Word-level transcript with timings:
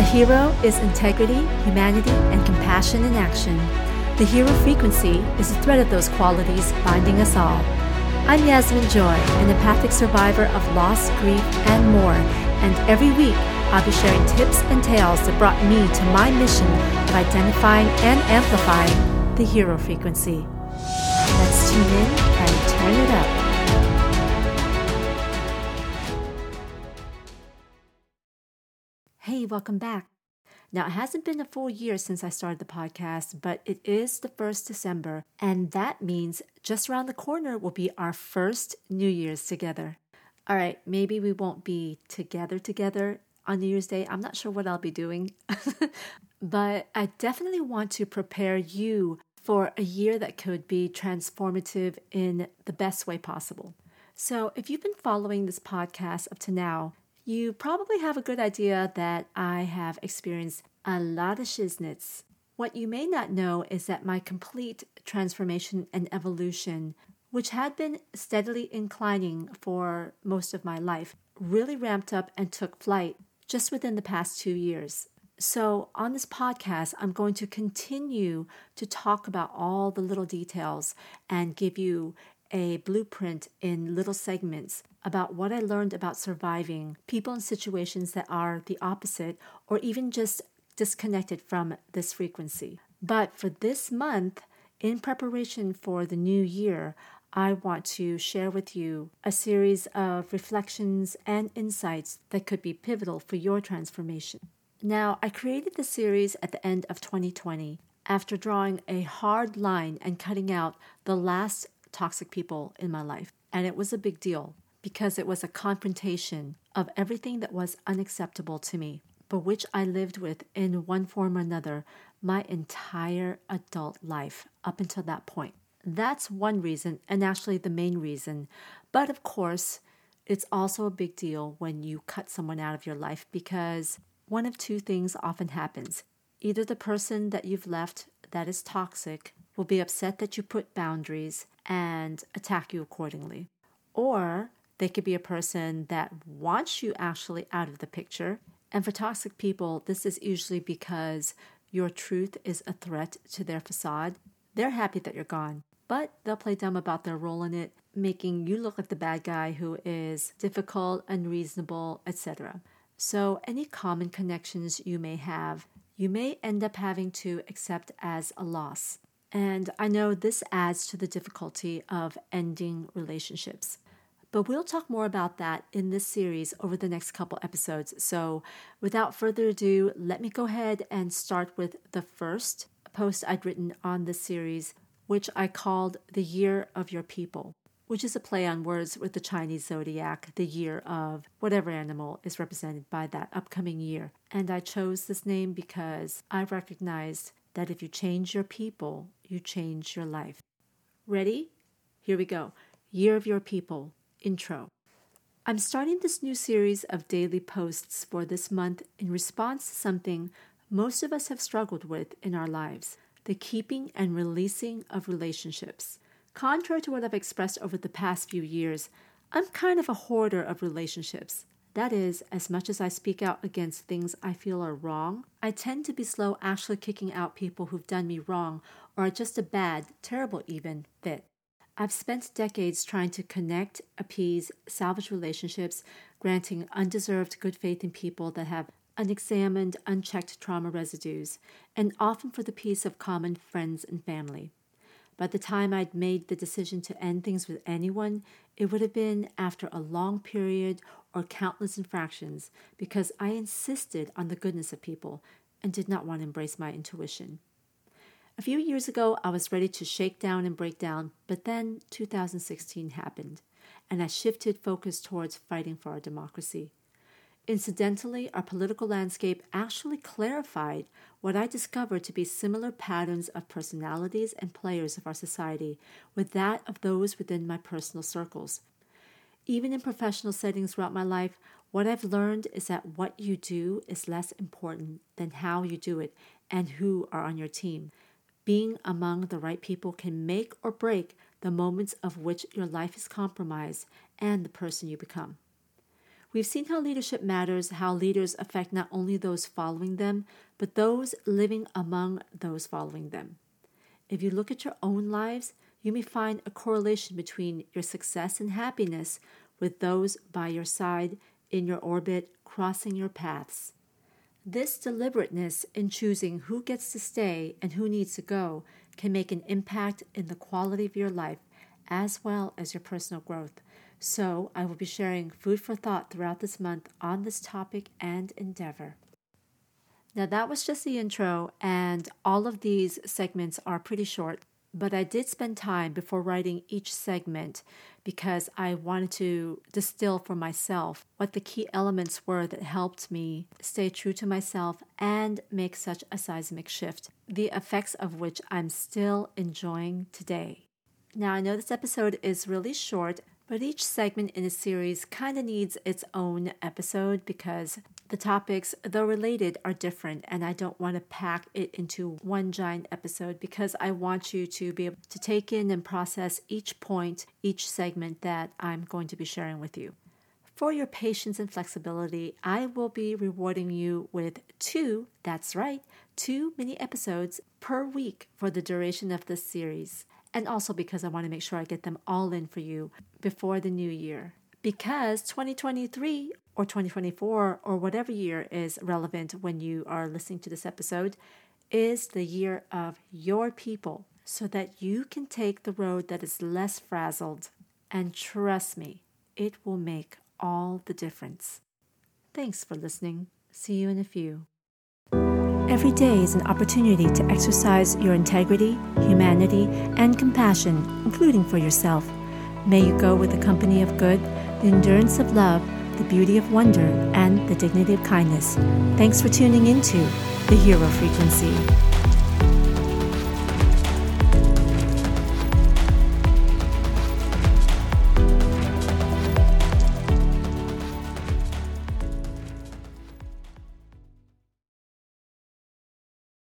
A 0.00 0.02
hero 0.02 0.48
is 0.64 0.78
integrity, 0.78 1.46
humanity, 1.64 2.08
and 2.32 2.42
compassion 2.46 3.04
in 3.04 3.16
action. 3.16 3.58
The 4.16 4.24
hero 4.24 4.48
frequency 4.64 5.18
is 5.38 5.50
a 5.50 5.60
thread 5.60 5.78
of 5.78 5.90
those 5.90 6.08
qualities 6.16 6.72
binding 6.84 7.20
us 7.20 7.36
all. 7.36 7.60
I'm 8.26 8.46
Yasmin 8.46 8.88
Joy, 8.88 9.12
an 9.42 9.50
empathic 9.50 9.92
survivor 9.92 10.46
of 10.46 10.74
loss, 10.74 11.10
grief, 11.20 11.44
and 11.68 11.92
more, 11.92 12.14
and 12.64 12.74
every 12.88 13.10
week 13.12 13.36
I'll 13.74 13.84
be 13.84 13.92
sharing 13.92 14.24
tips 14.38 14.62
and 14.72 14.82
tales 14.82 15.20
that 15.26 15.38
brought 15.38 15.62
me 15.64 15.86
to 15.86 16.04
my 16.14 16.30
mission 16.30 16.66
of 16.66 17.14
identifying 17.14 17.88
and 18.00 18.20
amplifying 18.20 19.34
the 19.34 19.44
hero 19.44 19.76
frequency. 19.76 20.46
Let's 20.70 21.70
tune 21.70 21.84
in 21.84 22.08
and 22.40 22.68
turn 22.70 22.94
it 22.94 23.10
up. 23.10 23.39
Hey, 29.24 29.44
welcome 29.44 29.76
back. 29.76 30.06
Now, 30.72 30.86
it 30.86 30.92
hasn't 30.92 31.26
been 31.26 31.42
a 31.42 31.44
full 31.44 31.68
year 31.68 31.98
since 31.98 32.24
I 32.24 32.30
started 32.30 32.58
the 32.58 32.64
podcast, 32.64 33.42
but 33.42 33.60
it 33.66 33.78
is 33.84 34.20
the 34.20 34.30
first 34.30 34.66
December, 34.66 35.26
and 35.38 35.72
that 35.72 36.00
means 36.00 36.40
just 36.62 36.88
around 36.88 37.04
the 37.04 37.12
corner 37.12 37.58
will 37.58 37.70
be 37.70 37.90
our 37.98 38.14
first 38.14 38.76
New 38.88 39.10
Year's 39.10 39.44
together. 39.44 39.98
All 40.46 40.56
right, 40.56 40.78
maybe 40.86 41.20
we 41.20 41.32
won't 41.32 41.64
be 41.64 41.98
together 42.08 42.58
together 42.58 43.20
on 43.46 43.60
New 43.60 43.66
Year's 43.66 43.88
Day. 43.88 44.06
I'm 44.08 44.22
not 44.22 44.36
sure 44.36 44.50
what 44.50 44.66
I'll 44.66 44.78
be 44.78 44.90
doing, 44.90 45.32
but 46.40 46.88
I 46.94 47.10
definitely 47.18 47.60
want 47.60 47.90
to 47.90 48.06
prepare 48.06 48.56
you 48.56 49.18
for 49.42 49.72
a 49.76 49.82
year 49.82 50.18
that 50.18 50.38
could 50.38 50.66
be 50.66 50.88
transformative 50.88 51.98
in 52.10 52.46
the 52.64 52.72
best 52.72 53.06
way 53.06 53.18
possible. 53.18 53.74
So, 54.14 54.52
if 54.56 54.70
you've 54.70 54.82
been 54.82 54.94
following 54.94 55.44
this 55.44 55.58
podcast 55.58 56.28
up 56.32 56.38
to 56.38 56.52
now, 56.52 56.94
you 57.30 57.52
probably 57.52 58.00
have 58.00 58.16
a 58.16 58.22
good 58.22 58.40
idea 58.40 58.90
that 58.96 59.26
I 59.36 59.62
have 59.62 60.00
experienced 60.02 60.64
a 60.84 60.98
lot 60.98 61.38
of 61.38 61.46
shiznits. 61.46 62.24
What 62.56 62.74
you 62.74 62.88
may 62.88 63.06
not 63.06 63.30
know 63.30 63.64
is 63.70 63.86
that 63.86 64.04
my 64.04 64.18
complete 64.18 64.82
transformation 65.04 65.86
and 65.92 66.08
evolution, 66.10 66.96
which 67.30 67.50
had 67.50 67.76
been 67.76 68.00
steadily 68.14 68.68
inclining 68.74 69.48
for 69.60 70.12
most 70.24 70.54
of 70.54 70.64
my 70.64 70.78
life, 70.78 71.14
really 71.38 71.76
ramped 71.76 72.12
up 72.12 72.32
and 72.36 72.50
took 72.50 72.82
flight 72.82 73.14
just 73.46 73.70
within 73.70 73.94
the 73.94 74.02
past 74.02 74.40
two 74.40 74.50
years. 74.50 75.08
So, 75.38 75.88
on 75.94 76.12
this 76.12 76.26
podcast, 76.26 76.94
I'm 76.98 77.12
going 77.12 77.34
to 77.34 77.46
continue 77.46 78.46
to 78.74 78.86
talk 78.86 79.28
about 79.28 79.52
all 79.54 79.92
the 79.92 80.02
little 80.02 80.26
details 80.26 80.96
and 81.30 81.56
give 81.56 81.78
you 81.78 82.14
a 82.50 82.78
blueprint 82.78 83.48
in 83.60 83.94
little 83.94 84.14
segments 84.14 84.82
about 85.04 85.34
what 85.34 85.52
I 85.52 85.60
learned 85.60 85.94
about 85.94 86.16
surviving 86.16 86.96
people 87.06 87.32
in 87.32 87.40
situations 87.40 88.12
that 88.12 88.26
are 88.28 88.62
the 88.66 88.78
opposite 88.80 89.38
or 89.66 89.78
even 89.78 90.10
just 90.10 90.42
disconnected 90.76 91.40
from 91.40 91.76
this 91.92 92.12
frequency. 92.12 92.78
But 93.02 93.36
for 93.36 93.48
this 93.48 93.90
month, 93.90 94.42
in 94.80 94.98
preparation 94.98 95.72
for 95.72 96.06
the 96.06 96.16
new 96.16 96.42
year, 96.42 96.94
I 97.32 97.52
want 97.52 97.84
to 97.96 98.18
share 98.18 98.50
with 98.50 98.74
you 98.74 99.10
a 99.22 99.30
series 99.30 99.86
of 99.94 100.32
reflections 100.32 101.16
and 101.26 101.50
insights 101.54 102.18
that 102.30 102.46
could 102.46 102.60
be 102.60 102.72
pivotal 102.72 103.20
for 103.20 103.36
your 103.36 103.60
transformation. 103.60 104.40
Now, 104.82 105.18
I 105.22 105.28
created 105.28 105.76
the 105.76 105.84
series 105.84 106.36
at 106.42 106.52
the 106.52 106.66
end 106.66 106.86
of 106.88 107.00
2020 107.00 107.78
after 108.06 108.36
drawing 108.36 108.80
a 108.88 109.02
hard 109.02 109.56
line 109.56 109.98
and 110.00 110.18
cutting 110.18 110.50
out 110.50 110.76
the 111.04 111.16
last 111.16 111.66
toxic 111.92 112.30
people 112.30 112.74
in 112.78 112.90
my 112.90 113.02
life. 113.02 113.32
And 113.52 113.66
it 113.66 113.76
was 113.76 113.92
a 113.92 113.98
big 113.98 114.20
deal 114.20 114.54
because 114.82 115.18
it 115.18 115.26
was 115.26 115.44
a 115.44 115.48
confrontation 115.48 116.56
of 116.74 116.88
everything 116.96 117.40
that 117.40 117.52
was 117.52 117.76
unacceptable 117.86 118.58
to 118.58 118.78
me, 118.78 119.02
but 119.28 119.40
which 119.40 119.66
I 119.74 119.84
lived 119.84 120.18
with 120.18 120.44
in 120.54 120.86
one 120.86 121.06
form 121.06 121.36
or 121.36 121.40
another 121.40 121.84
my 122.22 122.44
entire 122.48 123.38
adult 123.48 123.98
life 124.02 124.46
up 124.64 124.80
until 124.80 125.02
that 125.04 125.26
point. 125.26 125.54
That's 125.84 126.30
one 126.30 126.60
reason, 126.60 127.00
and 127.08 127.24
actually 127.24 127.58
the 127.58 127.70
main 127.70 127.98
reason. 127.98 128.48
But 128.92 129.08
of 129.08 129.22
course, 129.22 129.80
it's 130.26 130.44
also 130.52 130.84
a 130.84 130.90
big 130.90 131.16
deal 131.16 131.56
when 131.58 131.82
you 131.82 132.02
cut 132.06 132.28
someone 132.28 132.60
out 132.60 132.74
of 132.74 132.86
your 132.86 132.94
life 132.94 133.26
because 133.32 133.98
one 134.28 134.46
of 134.46 134.58
two 134.58 134.78
things 134.78 135.16
often 135.22 135.48
happens. 135.48 136.04
Either 136.40 136.64
the 136.64 136.76
person 136.76 137.30
that 137.30 137.44
you've 137.44 137.66
left 137.66 138.06
that 138.30 138.48
is 138.48 138.62
toxic 138.62 139.34
will 139.60 139.66
be 139.66 139.78
upset 139.78 140.18
that 140.20 140.38
you 140.38 140.42
put 140.42 140.72
boundaries 140.72 141.44
and 141.66 142.24
attack 142.34 142.72
you 142.72 142.80
accordingly. 142.80 143.46
Or 143.92 144.48
they 144.78 144.88
could 144.88 145.04
be 145.04 145.14
a 145.14 145.18
person 145.34 145.84
that 145.90 146.10
wants 146.26 146.82
you 146.82 146.94
actually 146.98 147.44
out 147.52 147.68
of 147.68 147.76
the 147.76 147.86
picture. 147.86 148.40
And 148.72 148.86
for 148.86 148.90
toxic 148.90 149.36
people, 149.36 149.82
this 149.84 150.06
is 150.06 150.18
usually 150.22 150.60
because 150.60 151.34
your 151.70 151.90
truth 151.90 152.38
is 152.42 152.62
a 152.66 152.72
threat 152.72 153.18
to 153.32 153.44
their 153.44 153.60
facade. 153.60 154.14
They're 154.54 154.70
happy 154.70 154.98
that 155.00 155.14
you're 155.14 155.24
gone, 155.24 155.62
but 155.88 156.10
they'll 156.24 156.36
play 156.36 156.54
dumb 156.54 156.74
about 156.74 157.04
their 157.04 157.18
role 157.18 157.42
in 157.42 157.52
it, 157.52 157.72
making 157.94 158.46
you 158.46 158.56
look 158.56 158.78
like 158.78 158.88
the 158.88 158.96
bad 158.96 159.24
guy 159.24 159.52
who 159.52 159.76
is 159.84 160.32
difficult, 160.38 161.04
unreasonable, 161.06 162.00
etc. 162.06 162.62
So, 162.96 163.42
any 163.46 163.66
common 163.66 164.08
connections 164.08 164.80
you 164.86 164.98
may 164.98 165.16
have, 165.16 165.66
you 165.98 166.08
may 166.08 166.38
end 166.42 166.64
up 166.64 166.76
having 166.76 167.10
to 167.24 167.42
accept 167.46 167.92
as 168.00 168.32
a 168.38 168.42
loss. 168.42 169.00
And 169.32 169.70
I 169.78 169.88
know 169.88 170.14
this 170.14 170.42
adds 170.50 170.86
to 170.88 170.96
the 170.96 171.06
difficulty 171.06 171.82
of 171.88 172.18
ending 172.32 172.88
relationships. 172.94 173.78
But 174.32 174.48
we'll 174.48 174.64
talk 174.64 174.88
more 174.88 175.06
about 175.06 175.38
that 175.38 175.64
in 175.72 175.90
this 175.90 176.06
series 176.06 176.54
over 176.60 176.76
the 176.76 176.88
next 176.88 177.12
couple 177.12 177.38
episodes. 177.42 177.94
So, 178.02 178.42
without 178.80 179.14
further 179.14 179.48
ado, 179.48 179.92
let 179.96 180.20
me 180.20 180.28
go 180.28 180.44
ahead 180.46 180.86
and 180.90 181.12
start 181.12 181.50
with 181.56 181.76
the 181.90 182.02
first 182.02 182.66
post 182.92 183.24
I'd 183.26 183.44
written 183.44 183.74
on 183.82 184.04
this 184.04 184.20
series, 184.20 184.74
which 185.06 185.28
I 185.34 185.48
called 185.48 185.96
The 186.12 186.22
Year 186.22 186.68
of 186.76 186.92
Your 186.92 187.02
People, 187.02 187.54
which 187.88 188.04
is 188.04 188.14
a 188.14 188.20
play 188.20 188.46
on 188.46 188.62
words 188.62 188.96
with 188.96 189.14
the 189.14 189.20
Chinese 189.20 189.66
zodiac, 189.66 190.32
the 190.36 190.46
year 190.46 190.78
of 190.86 191.28
whatever 191.40 191.70
animal 191.70 192.20
is 192.22 192.38
represented 192.38 192.88
by 192.88 193.08
that 193.08 193.30
upcoming 193.32 193.80
year. 193.80 194.12
And 194.30 194.48
I 194.48 194.60
chose 194.60 195.06
this 195.06 195.26
name 195.26 195.52
because 195.52 196.22
I 196.30 196.44
recognized 196.44 197.32
that 197.54 197.70
if 197.70 197.82
you 197.82 197.88
change 197.88 198.32
your 198.32 198.44
people, 198.44 199.08
you 199.30 199.38
change 199.38 199.96
your 199.96 200.04
life. 200.04 200.40
Ready? 201.06 201.50
Here 202.00 202.18
we 202.18 202.24
go. 202.24 202.52
Year 202.90 203.14
of 203.14 203.26
Your 203.26 203.40
People 203.40 203.92
Intro. 204.20 204.68
I'm 205.46 205.58
starting 205.58 206.00
this 206.02 206.22
new 206.22 206.34
series 206.34 206.84
of 206.84 207.08
daily 207.08 207.40
posts 207.40 208.04
for 208.04 208.24
this 208.24 208.50
month 208.50 208.82
in 208.98 209.10
response 209.10 209.68
to 209.68 209.74
something 209.74 210.30
most 210.68 211.02
of 211.02 211.12
us 211.12 211.28
have 211.28 211.40
struggled 211.40 211.84
with 211.84 212.14
in 212.22 212.34
our 212.34 212.46
lives 212.46 212.96
the 213.24 213.34
keeping 213.34 213.92
and 213.94 214.14
releasing 214.14 214.84
of 214.90 215.08
relationships. 215.08 215.98
Contrary 216.34 216.80
to 216.80 216.90
what 216.90 217.04
I've 217.04 217.14
expressed 217.14 217.58
over 217.60 217.76
the 217.76 217.88
past 217.88 218.30
few 218.30 218.42
years, 218.42 218.88
I'm 219.30 219.46
kind 219.48 219.78
of 219.78 219.88
a 219.88 219.94
hoarder 219.94 220.42
of 220.42 220.62
relationships. 220.62 221.44
That 221.74 221.92
is, 221.92 222.22
as 222.32 222.50
much 222.50 222.68
as 222.68 222.80
I 222.80 222.88
speak 222.88 223.22
out 223.22 223.38
against 223.44 223.86
things 223.86 224.16
I 224.22 224.32
feel 224.32 224.60
are 224.60 224.74
wrong, 224.74 225.24
I 225.40 225.52
tend 225.52 225.84
to 225.84 225.92
be 225.92 226.02
slow 226.02 226.36
actually 226.42 226.76
kicking 226.76 227.12
out 227.12 227.36
people 227.36 227.66
who've 227.66 227.86
done 227.86 228.08
me 228.08 228.18
wrong 228.18 228.60
or 228.96 229.06
are 229.06 229.10
just 229.10 229.38
a 229.38 229.42
bad, 229.42 229.86
terrible 230.02 230.42
even, 230.46 230.86
fit. 231.02 231.24
I've 231.78 231.92
spent 231.92 232.34
decades 232.34 232.84
trying 232.84 233.10
to 233.10 233.22
connect, 233.22 233.80
appease, 233.96 234.50
salvage 234.66 235.10
relationships, 235.10 235.84
granting 236.18 236.68
undeserved 236.72 237.40
good 237.40 237.56
faith 237.56 237.84
in 237.84 237.90
people 237.90 238.30
that 238.32 238.48
have 238.48 238.70
unexamined, 238.98 239.76
unchecked 239.86 240.40
trauma 240.40 240.70
residues, 240.70 241.38
and 241.76 241.94
often 241.98 242.30
for 242.30 242.42
the 242.42 242.52
peace 242.52 242.84
of 242.84 242.98
common 242.98 243.36
friends 243.36 243.84
and 243.84 244.04
family. 244.04 244.52
By 245.16 245.26
the 245.26 245.38
time 245.38 245.72
I'd 245.72 245.94
made 245.94 246.28
the 246.28 246.36
decision 246.36 246.80
to 246.82 247.02
end 247.02 247.24
things 247.24 247.46
with 247.46 247.60
anyone, 247.66 248.22
it 248.56 248.72
would 248.72 248.80
have 248.80 248.92
been 248.92 249.28
after 249.38 249.68
a 249.70 249.78
long 249.78 250.18
period 250.18 250.80
or 251.14 251.22
countless 251.22 251.76
infractions 251.78 252.50
because 252.76 253.12
I 253.18 253.30
insisted 253.30 254.10
on 254.16 254.28
the 254.28 254.36
goodness 254.36 254.72
of 254.72 254.82
people 254.82 255.22
and 255.62 255.72
did 255.72 255.88
not 255.88 256.06
want 256.06 256.20
to 256.20 256.24
embrace 256.24 256.58
my 256.58 256.72
intuition. 256.72 257.38
A 258.38 258.42
few 258.42 258.58
years 258.58 258.88
ago, 258.88 259.18
I 259.22 259.28
was 259.28 259.52
ready 259.52 259.68
to 259.68 259.84
shake 259.84 260.18
down 260.18 260.46
and 260.46 260.56
break 260.56 260.78
down, 260.78 261.10
but 261.26 261.44
then 261.44 261.82
2016 261.90 262.90
happened, 262.90 263.42
and 263.90 264.02
I 264.02 264.06
shifted 264.06 264.56
focus 264.56 265.00
towards 265.00 265.36
fighting 265.36 265.76
for 265.76 265.90
our 265.90 266.00
democracy. 266.00 266.70
Incidentally, 267.46 268.32
our 268.32 268.42
political 268.42 268.86
landscape 268.86 269.42
actually 269.52 269.96
clarified 269.96 270.86
what 271.20 271.36
I 271.36 271.46
discovered 271.46 272.04
to 272.04 272.12
be 272.12 272.24
similar 272.24 272.70
patterns 272.70 273.28
of 273.28 273.48
personalities 273.48 274.34
and 274.38 274.54
players 274.54 274.96
of 274.96 275.06
our 275.06 275.14
society 275.14 275.78
with 276.14 276.30
that 276.30 276.62
of 276.66 276.80
those 276.80 277.18
within 277.18 277.46
my 277.46 277.56
personal 277.56 278.02
circles. 278.02 278.60
Even 279.46 279.72
in 279.72 279.80
professional 279.80 280.32
settings 280.32 280.74
throughout 280.74 280.92
my 280.92 281.02
life, 281.02 281.38
what 281.70 281.86
I've 281.86 282.04
learned 282.04 282.48
is 282.52 282.66
that 282.66 282.98
what 282.98 283.18
you 283.18 283.36
do 283.36 283.82
is 283.86 284.08
less 284.08 284.32
important 284.32 285.00
than 285.16 285.30
how 285.30 285.62
you 285.62 285.76
do 285.76 286.00
it 286.00 286.14
and 286.50 286.68
who 286.68 287.08
are 287.12 287.24
on 287.24 287.38
your 287.38 287.48
team. 287.48 287.92
Being 288.44 288.78
among 288.84 289.26
the 289.26 289.38
right 289.38 289.60
people 289.60 289.92
can 289.92 290.26
make 290.26 290.54
or 290.62 290.72
break 290.72 291.16
the 291.40 291.50
moments 291.50 291.94
of 292.02 292.18
which 292.18 292.44
your 292.54 292.66
life 292.66 292.96
is 292.96 293.06
compromised 293.06 293.86
and 294.18 294.44
the 294.44 294.48
person 294.48 294.88
you 294.88 294.96
become. 294.96 295.36
We've 296.32 296.46
seen 296.46 296.66
how 296.66 296.80
leadership 296.80 297.22
matters, 297.22 297.70
how 297.70 297.92
leaders 297.92 298.36
affect 298.38 298.72
not 298.72 298.88
only 298.92 299.16
those 299.16 299.46
following 299.46 299.96
them, 299.96 300.26
but 300.58 300.74
those 300.74 301.14
living 301.26 301.66
among 301.74 302.22
those 302.38 302.66
following 302.66 303.08
them. 303.08 303.36
If 304.08 304.22
you 304.22 304.30
look 304.30 304.50
at 304.50 304.64
your 304.64 304.76
own 304.82 305.10
lives, 305.10 305.54
you 305.82 305.92
may 305.92 306.02
find 306.02 306.42
a 306.44 306.50
correlation 306.50 307.16
between 307.16 307.64
your 307.72 307.82
success 307.82 308.40
and 308.40 308.50
happiness 308.50 309.20
with 309.58 309.80
those 309.80 310.16
by 310.32 310.48
your 310.48 310.64
side 310.64 311.16
in 311.50 311.66
your 311.66 311.78
orbit 311.78 312.30
crossing 312.44 312.94
your 312.96 313.08
paths. 313.08 313.72
This 314.44 314.78
deliberateness 314.78 315.66
in 315.74 315.90
choosing 315.90 316.40
who 316.40 316.62
gets 316.62 316.92
to 316.92 316.98
stay 316.98 317.56
and 317.60 317.74
who 317.74 317.88
needs 317.88 318.14
to 318.14 318.22
go 318.22 318.64
can 318.96 319.12
make 319.12 319.32
an 319.32 319.42
impact 319.46 320.02
in 320.14 320.26
the 320.26 320.34
quality 320.34 320.86
of 320.86 320.96
your 320.96 321.10
life 321.10 321.38
as 321.88 322.20
well 322.22 322.54
as 322.56 322.72
your 322.72 322.80
personal 322.80 323.20
growth. 323.20 323.60
So, 323.98 324.50
I 324.54 324.64
will 324.64 324.76
be 324.76 324.86
sharing 324.86 325.30
food 325.30 325.60
for 325.60 325.76
thought 325.76 326.10
throughout 326.10 326.40
this 326.40 326.58
month 326.58 326.88
on 327.02 327.22
this 327.22 327.38
topic 327.38 327.90
and 328.00 328.32
endeavor. 328.36 328.96
Now, 330.14 330.24
that 330.26 330.48
was 330.48 330.64
just 330.64 330.84
the 330.84 330.98
intro, 330.98 331.50
and 331.60 332.08
all 332.24 332.46
of 332.46 332.60
these 332.60 332.98
segments 333.04 333.60
are 333.66 333.78
pretty 333.78 334.04
short, 334.04 334.40
but 334.72 334.94
I 334.94 335.04
did 335.04 335.28
spend 335.28 335.56
time 335.56 335.92
before 335.92 336.22
writing 336.22 336.62
each 336.68 336.94
segment 336.94 337.62
because 338.04 338.48
I 338.56 338.74
wanted 338.74 339.10
to 339.12 339.60
distill 339.72 340.18
for 340.18 340.34
myself 340.34 341.04
what 341.16 341.32
the 341.32 341.40
key 341.40 341.68
elements 341.72 342.26
were 342.26 342.46
that 342.46 342.62
helped 342.62 343.10
me 343.10 343.46
stay 343.60 343.90
true 343.90 344.12
to 344.14 344.26
myself 344.26 344.82
and 344.98 345.40
make 345.50 345.76
such 345.76 346.04
a 346.10 346.18
seismic 346.18 346.68
shift, 346.68 347.10
the 347.28 347.46
effects 347.46 347.94
of 347.94 348.20
which 348.20 348.40
I'm 348.50 348.68
still 348.68 349.30
enjoying 349.36 350.06
today. 350.12 350.66
Now, 351.14 351.32
I 351.32 351.40
know 351.40 351.56
this 351.56 351.72
episode 351.72 352.18
is 352.22 352.46
really 352.46 352.72
short, 352.72 353.20
but 353.48 353.62
each 353.62 353.84
segment 353.84 354.30
in 354.36 354.44
a 354.44 354.50
series 354.50 355.04
kind 355.04 355.36
of 355.36 355.44
needs 355.44 355.76
its 355.84 356.04
own 356.14 356.52
episode 356.62 357.24
because 357.24 357.80
the 358.10 358.16
topics, 358.16 358.74
though 358.82 359.04
related, 359.04 359.58
are 359.64 359.72
different, 359.72 360.24
and 360.28 360.44
I 360.44 360.52
don't 360.52 360.78
want 360.78 360.96
to 360.96 361.00
pack 361.00 361.46
it 361.54 361.74
into 361.74 362.18
one 362.22 362.52
giant 362.52 362.88
episode 362.92 363.40
because 363.40 363.74
I 363.80 363.92
want 363.92 364.34
you 364.34 364.46
to 364.46 364.72
be 364.72 364.86
able 364.86 364.98
to 365.08 365.18
take 365.18 365.52
in 365.52 365.70
and 365.70 365.84
process 365.84 366.40
each 366.48 366.78
point, 366.80 367.26
each 367.42 367.68
segment 367.68 368.22
that 368.22 368.50
I'm 368.60 368.84
going 368.88 369.06
to 369.08 369.16
be 369.16 369.24
sharing 369.24 369.60
with 369.60 369.78
you. 369.78 369.94
For 370.54 370.72
your 370.72 370.86
patience 370.86 371.38
and 371.38 371.50
flexibility, 371.50 372.34
I 372.44 372.66
will 372.66 372.90
be 372.90 373.14
rewarding 373.14 373.70
you 373.70 374.08
with 374.12 374.40
two, 374.58 375.06
that's 375.22 375.56
right, 375.56 375.82
two 376.16 376.52
mini 376.58 376.78
episodes 376.78 377.40
per 377.60 377.84
week 377.84 378.28
for 378.36 378.50
the 378.50 378.60
duration 378.60 379.10
of 379.10 379.24
this 379.24 379.46
series 379.46 380.04
and 380.32 380.46
also 380.46 380.72
because 380.72 381.04
I 381.04 381.08
want 381.08 381.24
to 381.26 381.30
make 381.30 381.42
sure 381.42 381.58
I 381.58 381.64
get 381.64 381.82
them 381.82 381.98
all 382.06 382.32
in 382.32 382.46
for 382.46 382.60
you 382.60 382.90
before 383.20 383.60
the 383.60 383.70
new 383.70 383.90
year. 383.90 384.34
Because 384.62 385.22
2023 385.22 386.32
or 386.54 386.66
2024 386.66 387.60
or 387.62 387.76
whatever 387.76 388.12
year 388.12 388.46
is 388.50 388.78
relevant 388.82 389.32
when 389.40 389.58
you 389.58 389.84
are 389.86 390.06
listening 390.06 390.38
to 390.40 390.50
this 390.50 390.66
episode 390.66 391.16
is 391.70 392.08
the 392.08 392.24
year 392.24 392.64
of 392.70 393.00
your 393.10 393.50
people 393.50 394.04
so 394.22 394.46
that 394.48 394.82
you 394.82 395.06
can 395.06 395.24
take 395.24 395.62
the 395.62 395.72
road 395.72 396.08
that 396.08 396.22
is 396.22 396.42
less 396.42 396.78
frazzled. 396.78 397.48
And 397.90 398.12
trust 398.12 398.76
me, 398.76 399.02
it 399.34 399.54
will 399.64 399.78
make 399.78 400.18
all 400.38 400.82
the 400.84 400.94
difference. 400.94 401.62
Thanks 402.34 402.62
for 402.62 402.74
listening. 402.74 403.28
See 403.50 403.76
you 403.76 403.88
in 403.88 403.98
a 403.98 404.04
few. 404.04 404.42
Every 405.70 405.92
day 405.92 406.18
is 406.18 406.34
an 406.34 406.46
opportunity 406.46 407.08
to 407.08 407.24
exercise 407.30 407.96
your 407.96 408.12
integrity, 408.12 408.72
humanity, 408.96 409.64
and 409.96 410.18
compassion, 410.18 410.76
including 411.06 411.44
for 411.44 411.56
yourself. 411.56 412.06
May 412.66 412.84
you 412.84 412.98
go 412.98 413.14
with 413.14 413.30
the 413.30 413.38
company 413.38 413.80
of 413.80 413.96
good, 413.96 414.20
the 414.60 414.68
endurance 414.68 415.18
of 415.18 415.32
love, 415.32 415.66
the 415.98 416.04
beauty 416.04 416.36
of 416.38 416.52
wonder, 416.52 416.86
and 417.14 417.48
the 417.48 417.54
dignity 417.54 417.94
of 417.94 418.02
kindness. 418.04 418.56
Thanks 418.96 419.20
for 419.20 419.28
tuning 419.28 419.66
into 419.66 419.98
the 420.48 420.56
Hero 420.56 420.86
Frequency. 420.88 421.89